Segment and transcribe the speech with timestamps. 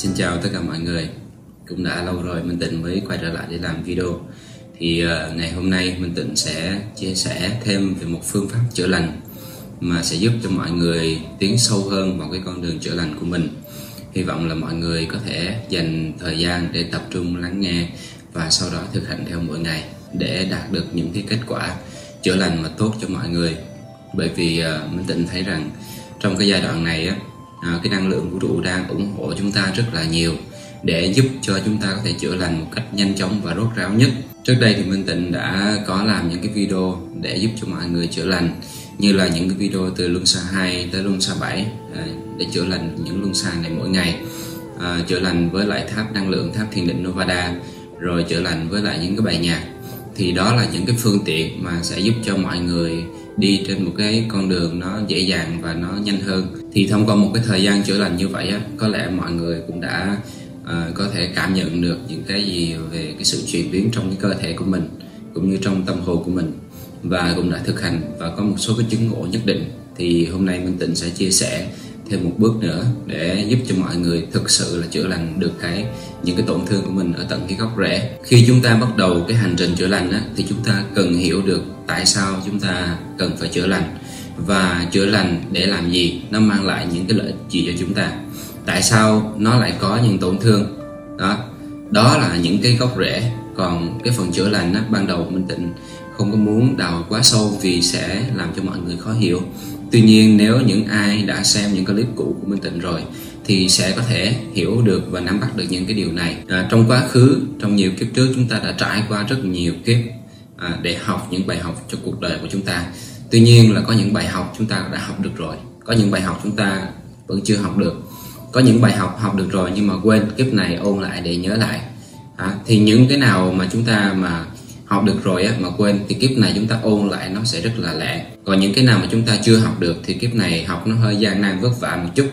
[0.00, 1.08] Xin chào tất cả mọi người.
[1.68, 4.20] Cũng đã lâu rồi Minh Tịnh mới quay trở lại để làm video.
[4.78, 8.60] Thì uh, ngày hôm nay Minh Tịnh sẽ chia sẻ thêm về một phương pháp
[8.74, 9.20] chữa lành
[9.80, 13.16] Mà sẽ giúp cho mọi người tiến sâu hơn vào cái con đường chữa lành
[13.20, 13.48] của mình.
[14.12, 17.88] Hy vọng là mọi người có thể dành thời gian để tập trung lắng nghe
[18.32, 21.74] Và sau đó thực hành theo mỗi ngày Để đạt được những cái kết quả
[22.22, 23.56] chữa lành mà tốt cho mọi người.
[24.14, 25.70] Bởi vì uh, Minh Tịnh thấy rằng
[26.20, 27.16] trong cái giai đoạn này á
[27.62, 30.32] à, cái năng lượng vũ trụ đang ủng hộ chúng ta rất là nhiều
[30.82, 33.68] để giúp cho chúng ta có thể chữa lành một cách nhanh chóng và rốt
[33.76, 34.10] ráo nhất.
[34.44, 37.88] Trước đây thì Minh Tịnh đã có làm những cái video để giúp cho mọi
[37.88, 38.60] người chữa lành
[38.98, 42.04] như là những cái video từ luân xa 2 tới luân xa 7 à,
[42.38, 44.16] để chữa lành những luân xa này mỗi ngày
[44.80, 47.54] à, chữa lành với lại tháp năng lượng tháp thiền định Novada
[47.98, 49.64] rồi chữa lành với lại những cái bài nhạc.
[50.16, 53.04] Thì đó là những cái phương tiện mà sẽ giúp cho mọi người
[53.36, 57.06] đi trên một cái con đường nó dễ dàng và nó nhanh hơn thì thông
[57.06, 59.80] qua một cái thời gian chữa lành như vậy á có lẽ mọi người cũng
[59.80, 60.16] đã
[60.62, 64.08] uh, có thể cảm nhận được những cái gì về cái sự chuyển biến trong
[64.08, 64.88] cái cơ thể của mình
[65.34, 66.52] cũng như trong tâm hồn của mình
[67.02, 69.64] và cũng đã thực hành và có một số cái chứng ngộ nhất định.
[69.96, 71.66] Thì hôm nay Minh Tịnh sẽ chia sẻ
[72.10, 75.52] thêm một bước nữa để giúp cho mọi người thực sự là chữa lành được
[75.60, 75.84] cái
[76.22, 78.10] những cái tổn thương của mình ở tận cái gốc rễ.
[78.24, 81.14] Khi chúng ta bắt đầu cái hành trình chữa lành á, thì chúng ta cần
[81.14, 83.98] hiểu được tại sao chúng ta cần phải chữa lành
[84.46, 87.72] và chữa lành để làm gì nó mang lại những cái lợi ích gì cho
[87.80, 88.12] chúng ta.
[88.66, 90.78] Tại sao nó lại có những tổn thương?
[91.18, 91.38] Đó
[91.90, 93.32] đó là những cái gốc rễ.
[93.56, 95.72] Còn cái phần chữa lành á, ban đầu minh tịnh
[96.16, 99.40] không có muốn đào quá sâu vì sẽ làm cho mọi người khó hiểu.
[99.92, 103.02] Tuy nhiên nếu những ai đã xem những clip cũ của minh tịnh rồi
[103.44, 106.36] thì sẽ có thể hiểu được và nắm bắt được những cái điều này.
[106.48, 109.72] À, trong quá khứ trong nhiều kiếp trước chúng ta đã trải qua rất nhiều
[109.84, 109.98] kiếp
[110.56, 112.86] à, để học những bài học cho cuộc đời của chúng ta
[113.30, 115.56] tuy nhiên là có những bài học chúng ta đã học được rồi.
[115.84, 116.82] Có những bài học chúng ta
[117.26, 118.02] vẫn chưa học được.
[118.52, 121.36] Có những bài học học được rồi nhưng mà quên kiếp này ôn lại để
[121.36, 121.80] nhớ lại.
[122.36, 124.44] À, thì những cái nào mà chúng ta mà
[124.84, 127.60] học được rồi á, mà quên thì kiếp này chúng ta ôn lại nó sẽ
[127.60, 128.24] rất là lẹ.
[128.44, 130.96] Còn những cái nào mà chúng ta chưa học được thì kiếp này học nó
[130.96, 132.26] hơi gian nan vất vả một chút.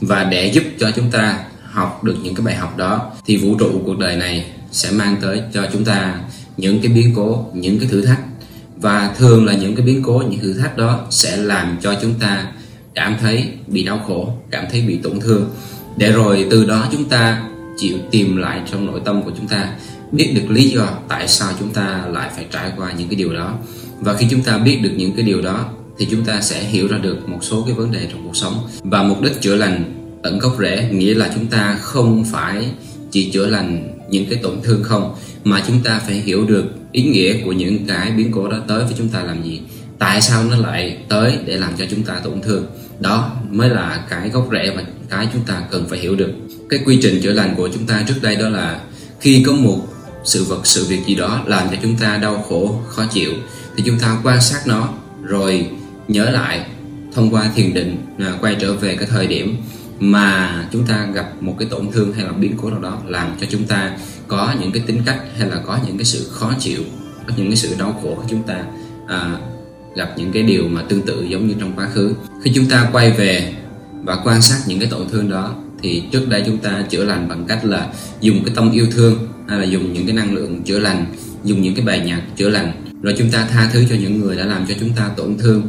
[0.00, 3.56] Và để giúp cho chúng ta học được những cái bài học đó thì vũ
[3.58, 6.20] trụ cuộc đời này sẽ mang tới cho chúng ta
[6.56, 8.20] những cái biến cố những cái thử thách
[8.76, 12.14] và thường là những cái biến cố, những thử thách đó sẽ làm cho chúng
[12.14, 12.46] ta
[12.94, 15.50] cảm thấy bị đau khổ, cảm thấy bị tổn thương.
[15.96, 17.42] Để rồi từ đó chúng ta
[17.78, 19.74] chịu tìm lại trong nội tâm của chúng ta,
[20.12, 23.34] biết được lý do tại sao chúng ta lại phải trải qua những cái điều
[23.34, 23.58] đó.
[24.00, 25.64] Và khi chúng ta biết được những cái điều đó,
[25.98, 28.68] thì chúng ta sẽ hiểu ra được một số cái vấn đề trong cuộc sống.
[28.82, 29.84] Và mục đích chữa lành
[30.22, 32.66] tận gốc rễ nghĩa là chúng ta không phải
[33.14, 35.14] chỉ chữa lành những cái tổn thương không,
[35.44, 38.84] mà chúng ta phải hiểu được ý nghĩa của những cái biến cố đó tới
[38.84, 39.60] với chúng ta làm gì.
[39.98, 42.66] Tại sao nó lại tới để làm cho chúng ta tổn thương?
[43.00, 46.32] Đó mới là cái gốc rễ và cái chúng ta cần phải hiểu được.
[46.70, 48.80] Cái quy trình chữa lành của chúng ta trước đây đó là
[49.20, 49.78] khi có một
[50.24, 53.32] sự vật, sự việc gì đó làm cho chúng ta đau khổ, khó chịu,
[53.76, 54.88] thì chúng ta quan sát nó,
[55.22, 55.66] rồi
[56.08, 56.66] nhớ lại
[57.14, 59.56] thông qua thiền định à, quay trở về cái thời điểm
[60.10, 63.36] mà chúng ta gặp một cái tổn thương hay là biến cố nào đó làm
[63.40, 63.96] cho chúng ta
[64.28, 66.82] có những cái tính cách hay là có những cái sự khó chịu
[67.26, 68.64] có những cái sự đau khổ của chúng ta
[69.08, 69.38] à,
[69.94, 72.14] gặp những cái điều mà tương tự giống như trong quá khứ.
[72.42, 73.54] Khi chúng ta quay về
[74.04, 77.28] và quan sát những cái tổn thương đó thì trước đây chúng ta chữa lành
[77.28, 77.88] bằng cách là
[78.20, 81.06] dùng cái tâm yêu thương hay là dùng những cái năng lượng chữa lành
[81.44, 82.72] dùng những cái bài nhạc chữa lành.
[83.02, 85.62] Rồi chúng ta tha thứ cho những người đã làm cho chúng ta tổn thương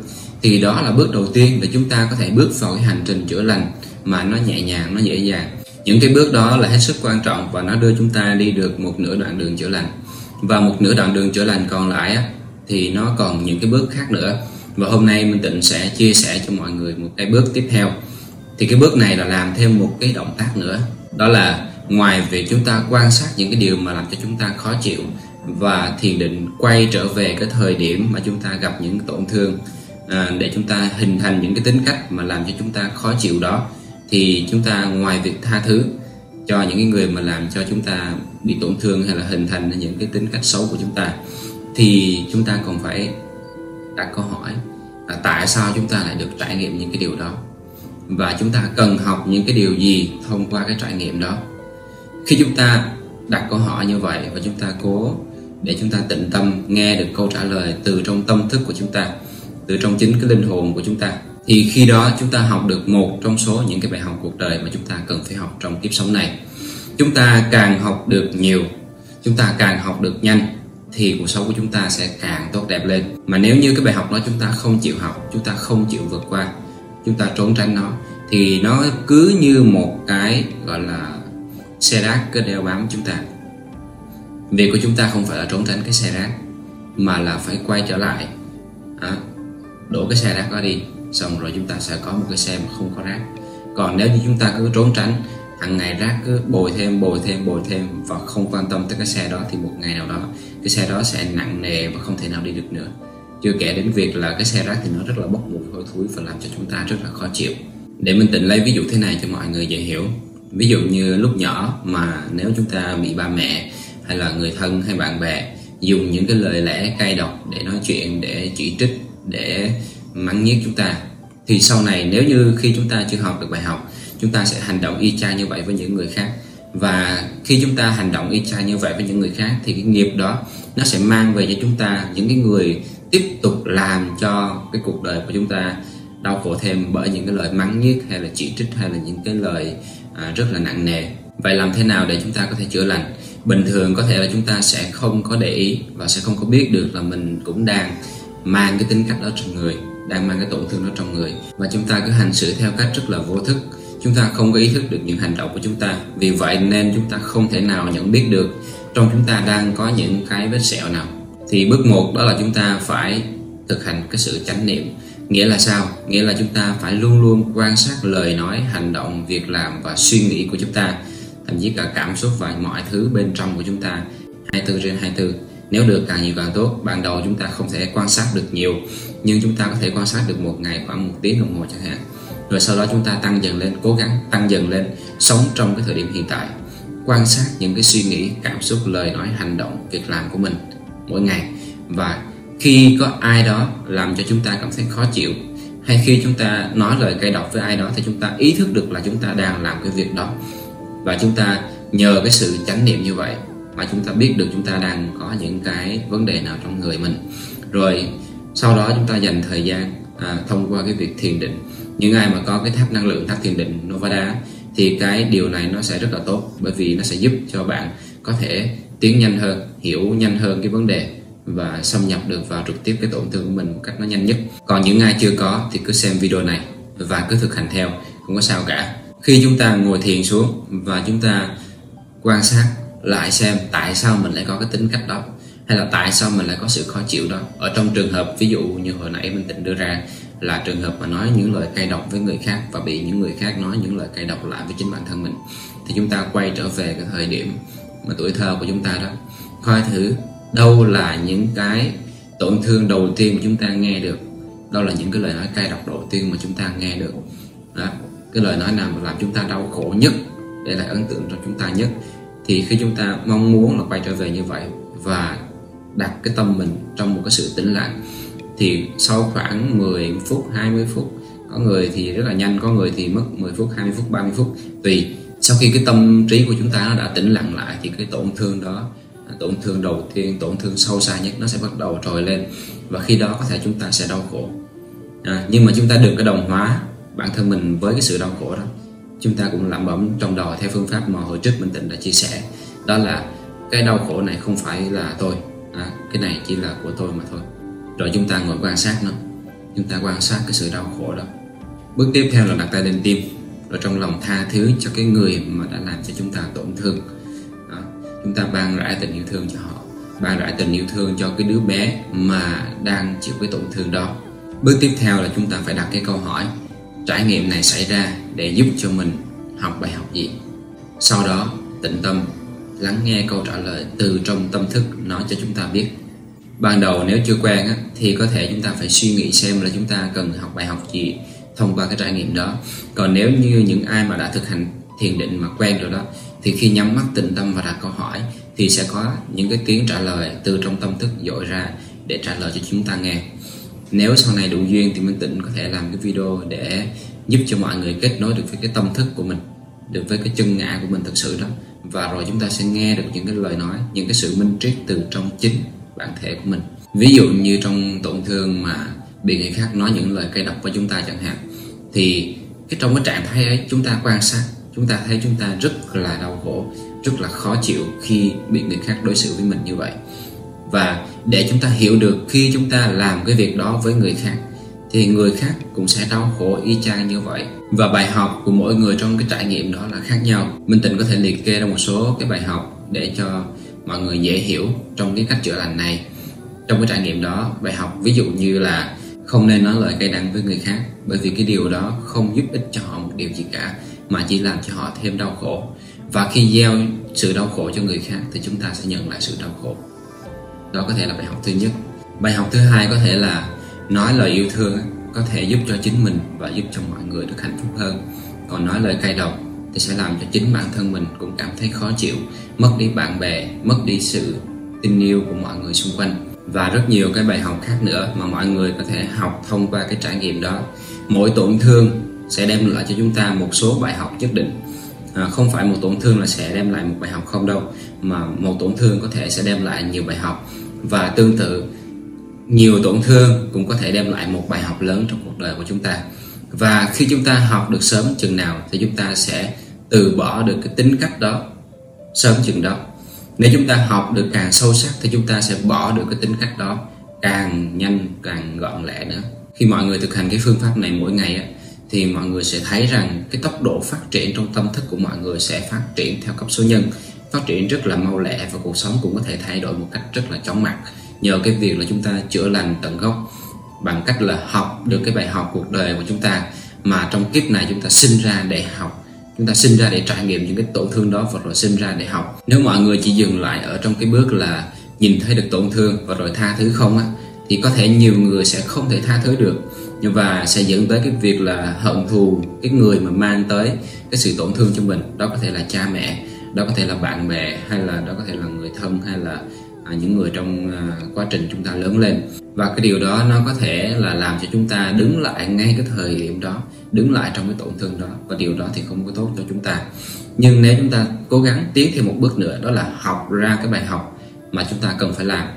[0.45, 3.01] thì đó là bước đầu tiên để chúng ta có thể bước vào cái hành
[3.05, 3.71] trình chữa lành
[4.03, 5.57] mà nó nhẹ nhàng nó dễ dàng.
[5.85, 8.51] Những cái bước đó là hết sức quan trọng và nó đưa chúng ta đi
[8.51, 9.87] được một nửa đoạn đường chữa lành.
[10.41, 12.23] Và một nửa đoạn đường chữa lành còn lại á,
[12.67, 14.37] thì nó còn những cái bước khác nữa.
[14.77, 17.67] Và hôm nay Minh Tịnh sẽ chia sẻ cho mọi người một cái bước tiếp
[17.71, 17.91] theo.
[18.57, 20.79] Thì cái bước này là làm thêm một cái động tác nữa.
[21.17, 24.37] Đó là ngoài việc chúng ta quan sát những cái điều mà làm cho chúng
[24.37, 25.01] ta khó chịu
[25.47, 29.25] và thiền định quay trở về cái thời điểm mà chúng ta gặp những tổn
[29.25, 29.59] thương
[30.09, 32.89] à, để chúng ta hình thành những cái tính cách mà làm cho chúng ta
[32.93, 33.69] khó chịu đó
[34.09, 35.83] thì chúng ta ngoài việc tha thứ
[36.47, 38.13] cho những cái người mà làm cho chúng ta
[38.43, 41.13] bị tổn thương hay là hình thành những cái tính cách xấu của chúng ta
[41.75, 43.09] thì chúng ta còn phải
[43.95, 44.51] đặt câu hỏi
[45.07, 47.33] là tại sao chúng ta lại được trải nghiệm những cái điều đó
[48.07, 51.37] và chúng ta cần học những cái điều gì thông qua cái trải nghiệm đó
[52.27, 52.85] khi chúng ta
[53.27, 55.15] đặt câu hỏi như vậy và chúng ta cố
[55.63, 58.73] để chúng ta tĩnh tâm nghe được câu trả lời từ trong tâm thức của
[58.73, 59.11] chúng ta
[59.67, 61.13] từ trong chính cái linh hồn của chúng ta.
[61.47, 64.37] Thì khi đó chúng ta học được một trong số những cái bài học cuộc
[64.37, 66.39] đời mà chúng ta cần phải học trong kiếp sống này.
[66.97, 68.63] Chúng ta càng học được nhiều
[69.23, 70.47] chúng ta càng học được nhanh
[70.93, 73.03] thì cuộc sống của chúng ta sẽ càng tốt đẹp lên.
[73.27, 75.85] Mà nếu như cái bài học đó chúng ta không chịu học chúng ta không
[75.89, 76.51] chịu vượt qua
[77.05, 77.91] chúng ta trốn tránh nó
[78.29, 81.13] thì nó cứ như một cái gọi là
[81.79, 83.19] xe rác cứ đeo bám chúng ta.
[84.51, 86.29] Việc của chúng ta không phải là trốn tránh cái xe rác
[86.97, 88.27] mà là phải quay trở lại
[88.99, 89.17] à,
[89.89, 92.57] đổ cái xe rác đó đi, xong rồi chúng ta sẽ có một cái xe
[92.57, 93.19] mà không có rác.
[93.75, 95.13] Còn nếu như chúng ta cứ trốn tránh
[95.59, 98.97] hàng ngày rác cứ bồi thêm bồi thêm bồi thêm và không quan tâm tới
[98.97, 100.21] cái xe đó thì một ngày nào đó,
[100.61, 102.87] cái xe đó sẽ nặng nề và không thể nào đi được nữa.
[103.43, 105.83] Chưa kể đến việc là cái xe rác thì nó rất là bốc mùi hôi
[105.93, 107.51] thối và làm cho chúng ta rất là khó chịu.
[107.99, 110.03] Để mình tỉnh lấy ví dụ thế này cho mọi người dễ hiểu.
[110.51, 113.71] Ví dụ như lúc nhỏ mà nếu chúng ta bị ba mẹ
[114.03, 117.63] hay là người thân hay bạn bè dùng những cái lời lẽ cay độc để
[117.63, 119.71] nói chuyện, để chỉ trích để
[120.13, 120.97] mắng nhiếc chúng ta.
[121.47, 123.91] Thì sau này nếu như khi chúng ta chưa học được bài học
[124.21, 126.31] chúng ta sẽ hành động y chang như vậy với những người khác.
[126.73, 129.73] Và khi chúng ta hành động y chang như vậy với những người khác thì
[129.73, 130.43] cái nghiệp đó
[130.75, 132.81] nó sẽ mang về cho chúng ta những cái người
[133.11, 135.77] tiếp tục làm cho cái cuộc đời của chúng ta
[136.21, 138.97] đau khổ thêm bởi những cái lời mắng nhiếc hay là chỉ trích hay là
[139.05, 139.73] những cái lời
[140.15, 141.03] à, rất là nặng nề.
[141.37, 143.13] Vậy làm thế nào để chúng ta có thể chữa lành?
[143.45, 146.35] Bình thường có thể là chúng ta sẽ không có để ý và sẽ không
[146.35, 147.95] có biết được là mình cũng đang
[148.45, 149.75] mang cái tính cách đó trong người,
[150.09, 151.33] đang mang cái tổn thương đó trong người.
[151.57, 153.57] Và chúng ta cứ hành xử theo cách rất là vô thức.
[154.03, 155.97] Chúng ta không có ý thức được những hành động của chúng ta.
[156.15, 158.49] Vì vậy nên chúng ta không thể nào nhận biết được
[158.93, 161.05] trong chúng ta đang có những cái vết sẹo nào.
[161.49, 163.23] Thì bước một đó là chúng ta phải
[163.67, 164.89] thực hành cái sự chánh niệm.
[165.29, 165.87] Nghĩa là sao?
[166.07, 169.83] Nghĩa là chúng ta phải luôn luôn quan sát lời nói, hành động, việc làm
[169.83, 170.97] và suy nghĩ của chúng ta,
[171.47, 174.01] thậm chí cả cảm xúc và mọi thứ bên trong của chúng ta.
[174.53, 175.33] 24 trên 24
[175.71, 176.79] nếu được càng nhiều càng tốt.
[176.83, 178.73] Ban đầu chúng ta không thể quan sát được nhiều,
[179.23, 181.65] nhưng chúng ta có thể quan sát được một ngày khoảng một tiếng đồng hồ
[181.71, 181.97] chẳng hạn.
[182.49, 184.87] Rồi sau đó chúng ta tăng dần lên, cố gắng tăng dần lên,
[185.19, 186.47] sống trong cái thời điểm hiện tại.
[187.05, 190.37] Quan sát những cái suy nghĩ, cảm xúc, lời nói, hành động, việc làm của
[190.37, 190.55] mình
[191.07, 191.49] mỗi ngày.
[191.87, 192.23] Và
[192.59, 195.31] khi có ai đó làm cho chúng ta cảm thấy khó chịu,
[195.85, 198.53] hay khi chúng ta nói lời cay độc với ai đó, thì chúng ta ý
[198.53, 200.33] thức được là chúng ta đang làm cái việc đó.
[201.03, 203.35] Và chúng ta nhờ cái sự chánh niệm như vậy
[203.75, 206.79] và chúng ta biết được chúng ta đang có những cái vấn đề nào trong
[206.79, 207.15] người mình.
[207.71, 208.09] Rồi
[208.55, 211.59] sau đó chúng ta dành thời gian à, thông qua cái việc thiền định.
[211.97, 214.35] Những ai mà có cái tháp năng lượng tháp thiền định Novada
[214.75, 217.63] thì cái điều này nó sẽ rất là tốt bởi vì nó sẽ giúp cho
[217.63, 217.89] bạn
[218.23, 221.09] có thể tiến nhanh hơn hiểu nhanh hơn cái vấn đề
[221.45, 224.05] và xâm nhập được vào trực tiếp cái tổn thương của mình một cách nó
[224.05, 224.37] nhanh nhất.
[224.67, 226.59] Còn những ai chưa có thì cứ xem video này
[226.97, 227.89] và cứ thực hành theo
[228.25, 228.95] không có sao cả.
[229.21, 231.49] Khi chúng ta ngồi thiền xuống và chúng ta
[232.21, 232.65] quan sát
[233.05, 235.23] lại xem tại sao mình lại có cái tính cách đó,
[235.67, 237.39] hay là tại sao mình lại có sự khó chịu đó.
[237.57, 240.01] Ở trong trường hợp, ví dụ như hồi nãy mình định đưa ra,
[240.39, 243.19] là trường hợp mà nói những lời cay độc với người khác và bị những
[243.19, 245.33] người khác nói những lời cay độc lại với chính bản thân mình,
[245.87, 247.53] thì chúng ta quay trở về cái thời điểm
[248.07, 249.09] mà tuổi thơ của chúng ta đó.
[249.63, 250.13] Coi thử
[250.53, 251.91] đâu là những cái
[252.39, 254.19] tổn thương đầu tiên mà chúng ta nghe được,
[254.71, 257.13] đâu là những cái lời nói cay độc đầu tiên mà chúng ta nghe được.
[257.75, 257.85] Đó,
[258.33, 260.13] cái lời nói nào mà làm chúng ta đau khổ nhất
[260.65, 261.89] để lại ấn tượng trong chúng ta nhất?
[262.47, 264.63] Thì khi chúng ta mong muốn là quay trở về như vậy
[265.03, 265.37] và
[265.95, 268.01] đặt cái tâm mình trong một cái sự tĩnh lặng
[268.57, 271.11] thì sau khoảng 10 phút 20 phút
[271.51, 274.31] có người thì rất là nhanh có người thì mất 10 phút 20 phút 30
[274.35, 274.55] phút.
[274.83, 277.91] Tùy sau khi cái tâm trí của chúng ta nó đã tĩnh lặng lại thì
[277.97, 278.89] cái tổn thương đó
[279.39, 282.45] tổn thương đầu tiên tổn thương sâu xa nhất nó sẽ bắt đầu trồi lên
[282.89, 284.49] và khi đó có thể chúng ta sẽ đau khổ.
[285.23, 286.81] À, nhưng mà chúng ta đừng có đồng hóa
[287.15, 288.63] bản thân mình với cái sự đau khổ đó
[289.25, 291.89] chúng ta cũng lẩm bẩm trong đầu theo phương pháp mà hồi trước bình tịnh
[291.89, 292.43] đã chia sẻ.
[292.85, 293.25] Đó là
[293.71, 295.35] cái đau khổ này không phải là tôi.
[295.73, 297.39] À, cái này chỉ là của tôi mà thôi.
[297.97, 299.09] Rồi chúng ta ngồi quan sát nó
[299.75, 301.23] chúng ta quan sát cái sự đau khổ đó.
[301.95, 303.17] Bước tiếp theo là đặt tay lên tim.
[303.69, 306.75] Rồi trong lòng tha thứ cho cái người mà đã làm cho chúng ta tổn
[306.75, 306.99] thương.
[307.69, 307.77] Đó.
[308.23, 309.81] chúng ta ban rãi tình yêu thương cho họ.
[310.19, 313.91] Ban rãi tình yêu thương cho cái đứa bé mà đang chịu cái tổn thương
[313.91, 314.15] đó.
[314.61, 316.45] Bước tiếp theo là chúng ta phải đặt cái câu hỏi
[317.05, 319.11] trải nghiệm này xảy ra để giúp cho mình
[319.59, 320.29] học bài học gì.
[320.99, 322.21] Sau đó tĩnh tâm
[322.79, 325.87] lắng nghe câu trả lời từ trong tâm thức nói cho chúng ta biết.
[326.59, 329.61] Ban đầu nếu chưa quen á, thì có thể chúng ta phải suy nghĩ xem
[329.61, 331.15] là chúng ta cần học bài học gì
[331.55, 332.57] thông qua cái trải nghiệm đó.
[332.95, 334.67] Còn nếu như những ai mà đã thực hành
[334.99, 336.01] thiền định mà quen rồi đó
[336.43, 338.21] thì khi nhắm mắt tĩnh tâm và đặt câu hỏi
[338.57, 341.69] thì sẽ có những cái tiếng trả lời từ trong tâm thức dội ra
[342.07, 343.21] để trả lời cho chúng ta nghe
[343.91, 346.87] nếu sau này đủ duyên thì Minh Tịnh có thể làm cái video để
[347.27, 349.37] giúp cho mọi người kết nối được với cái tâm thức của mình,
[349.91, 351.47] được với cái chân ngã của mình thực sự đó.
[351.83, 354.57] Và rồi chúng ta sẽ nghe được những cái lời nói, những cái sự minh
[354.59, 355.55] triết từ trong chính
[355.97, 356.61] bản thể của mình.
[356.95, 358.87] Ví dụ như trong tổn thương mà
[359.23, 361.35] bị người khác nói những lời cay độc với chúng ta chẳng hạn,
[361.93, 362.35] thì
[362.69, 364.43] cái trong cái trạng thái ấy chúng ta quan sát,
[364.75, 366.65] chúng ta thấy chúng ta rất là đau khổ,
[367.03, 369.91] rất là khó chịu khi bị người khác đối xử với mình như vậy
[370.71, 374.13] và để chúng ta hiểu được khi chúng ta làm cái việc đó với người
[374.13, 374.37] khác,
[374.91, 377.45] thì người khác cũng sẽ đau khổ y chang như vậy.
[377.71, 380.57] Và bài học của mỗi người trong cái trải nghiệm đó là khác nhau.
[380.67, 383.45] Minh tịnh có thể liệt kê ra một số cái bài học để cho
[383.85, 386.05] mọi người dễ hiểu trong cái cách chữa lành này.
[386.67, 389.95] Trong cái trải nghiệm đó, bài học ví dụ như là không nên nói lời
[389.99, 392.99] cay đắng với người khác, bởi vì cái điều đó không giúp ích cho họ
[392.99, 393.75] một điều gì cả,
[394.09, 395.63] mà chỉ làm cho họ thêm đau khổ.
[396.11, 396.73] Và khi gieo
[397.13, 399.75] sự đau khổ cho người khác, thì chúng ta sẽ nhận lại sự đau khổ
[400.75, 401.71] đó có thể là bài học thứ nhất.
[402.19, 403.49] Bài học thứ hai có thể là
[403.89, 404.77] nói lời yêu thương
[405.13, 408.07] có thể giúp cho chính mình và giúp cho mọi người được hạnh phúc hơn.
[408.49, 409.39] Còn nói lời cay độc
[409.73, 412.15] thì sẽ làm cho chính bản thân mình cũng cảm thấy khó chịu
[412.57, 414.35] mất đi bạn bè mất đi sự
[414.81, 416.25] tình yêu của mọi người xung quanh.
[416.47, 419.67] Và rất nhiều cái bài học khác nữa mà mọi người có thể học thông
[419.67, 420.59] qua cái trải nghiệm đó.
[421.07, 421.91] Mỗi tổn thương
[422.29, 424.61] sẽ đem lại cho chúng ta một số bài học nhất định.
[425.13, 427.63] À, không phải một tổn thương là sẽ đem lại một bài học không đâu
[428.01, 430.49] mà một tổn thương có thể sẽ đem lại nhiều bài học
[430.89, 431.63] và tương tự,
[432.47, 435.55] nhiều tổn thương cũng có thể đem lại một bài học lớn trong cuộc đời
[435.57, 436.03] của chúng ta.
[436.51, 439.53] Và khi chúng ta học được sớm chừng nào thì chúng ta sẽ
[439.89, 441.45] từ bỏ được cái tính cách đó
[442.13, 442.77] sớm chừng đó.
[443.37, 446.19] Nếu chúng ta học được càng sâu sắc thì chúng ta sẽ bỏ được cái
[446.21, 446.87] tính cách đó
[447.21, 449.21] càng nhanh, càng gọn lẹ nữa.
[449.55, 451.49] Khi mọi người thực hành cái phương pháp này mỗi ngày
[451.89, 454.97] thì mọi người sẽ thấy rằng cái tốc độ phát triển trong tâm thức của
[454.97, 456.83] mọi người sẽ phát triển theo cấp số nhân
[457.35, 459.87] phát triển rất là mau lẹ và cuộc sống cũng có thể thay đổi một
[459.91, 460.77] cách rất là chóng mặt.
[461.21, 463.31] Nhờ cái việc là chúng ta chữa lành tận gốc
[463.83, 466.43] bằng cách là học được cái bài học cuộc đời của chúng ta,
[466.83, 469.05] mà trong kiếp này chúng ta sinh ra để học,
[469.37, 471.75] chúng ta sinh ra để trải nghiệm những cái tổn thương đó và rồi sinh
[471.75, 472.43] ra để học.
[472.47, 474.67] Nếu mọi người chỉ dừng lại ở trong cái bước là
[474.99, 477.05] nhìn thấy được tổn thương và rồi tha thứ không á,
[477.49, 479.61] thì có thể nhiều người sẽ không thể tha thứ được.
[480.01, 483.71] Và sẽ dẫn tới cái việc là hận thù cái người mà mang tới
[484.11, 486.85] cái sự tổn thương cho mình, đó có thể là cha mẹ đó có thể
[486.85, 489.41] là bạn bè hay là đó có thể là người thân hay là
[489.85, 492.21] à, những người trong à, quá trình chúng ta lớn lên.
[492.53, 495.75] Và cái điều đó nó có thể là làm cho chúng ta đứng lại ngay
[495.77, 498.81] cái thời điểm đó đứng lại trong cái tổn thương đó và điều đó thì
[498.87, 499.81] không có tốt cho chúng ta.
[500.37, 503.55] Nhưng nếu chúng ta cố gắng tiến thêm một bước nữa đó là học ra
[503.55, 504.19] cái bài học
[504.51, 505.47] mà chúng ta cần phải làm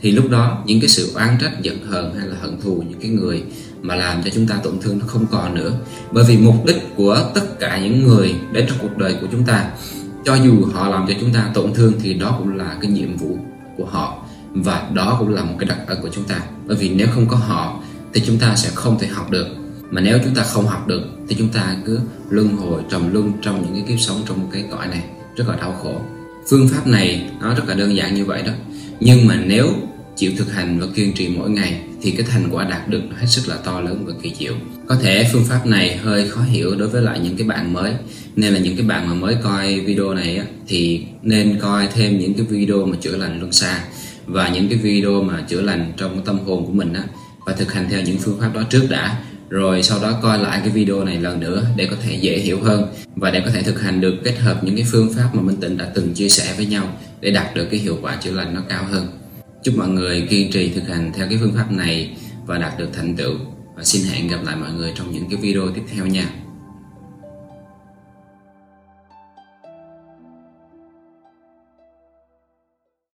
[0.00, 3.00] thì lúc đó những cái sự oán trách giận hờn hay là hận thù những
[3.00, 3.42] cái người
[3.82, 5.72] mà làm cho chúng ta tổn thương nó không còn nữa.
[6.12, 9.44] Bởi vì mục đích của tất cả những người đến trong cuộc đời của chúng
[9.44, 9.70] ta
[10.24, 13.16] cho dù họ làm cho chúng ta tổn thương thì đó cũng là cái nhiệm
[13.16, 13.38] vụ
[13.76, 14.18] của họ.
[14.54, 16.40] Và đó cũng là một cái đặc ân của chúng ta.
[16.66, 17.80] Bởi vì nếu không có họ
[18.14, 19.46] thì chúng ta sẽ không thể học được.
[19.90, 22.00] Mà nếu chúng ta không học được thì chúng ta cứ
[22.30, 25.04] luân hồi, trầm luân trong những cái kiếp sống trong cái cõi này.
[25.36, 26.00] Rất là đau khổ.
[26.50, 28.52] Phương pháp này nó rất là đơn giản như vậy đó.
[29.00, 29.68] Nhưng mà nếu
[30.16, 33.26] chịu thực hành và kiên trì mỗi ngày thì cái thành quả đạt được hết
[33.26, 34.54] sức là to lớn và kỳ diệu.
[34.86, 37.92] Có thể phương pháp này hơi khó hiểu đối với lại những cái bạn mới
[38.36, 42.18] nên là những cái bạn mà mới coi video này á, thì nên coi thêm
[42.18, 43.84] những cái video mà chữa lành luân xa
[44.26, 47.02] và những cái video mà chữa lành trong tâm hồn của mình á
[47.46, 50.60] và thực hành theo những phương pháp đó trước đã rồi sau đó coi lại
[50.60, 52.86] cái video này lần nữa để có thể dễ hiểu hơn
[53.16, 55.56] và để có thể thực hành được kết hợp những cái phương pháp mà Minh
[55.56, 58.54] Tịnh đã từng chia sẻ với nhau để đạt được cái hiệu quả chữa lành
[58.54, 59.06] nó cao hơn.
[59.62, 62.88] Chúc mọi người kiên trì thực hành theo cái phương pháp này và đạt được
[62.92, 63.34] thành tựu
[63.76, 66.43] và xin hẹn gặp lại mọi người trong những cái video tiếp theo nha.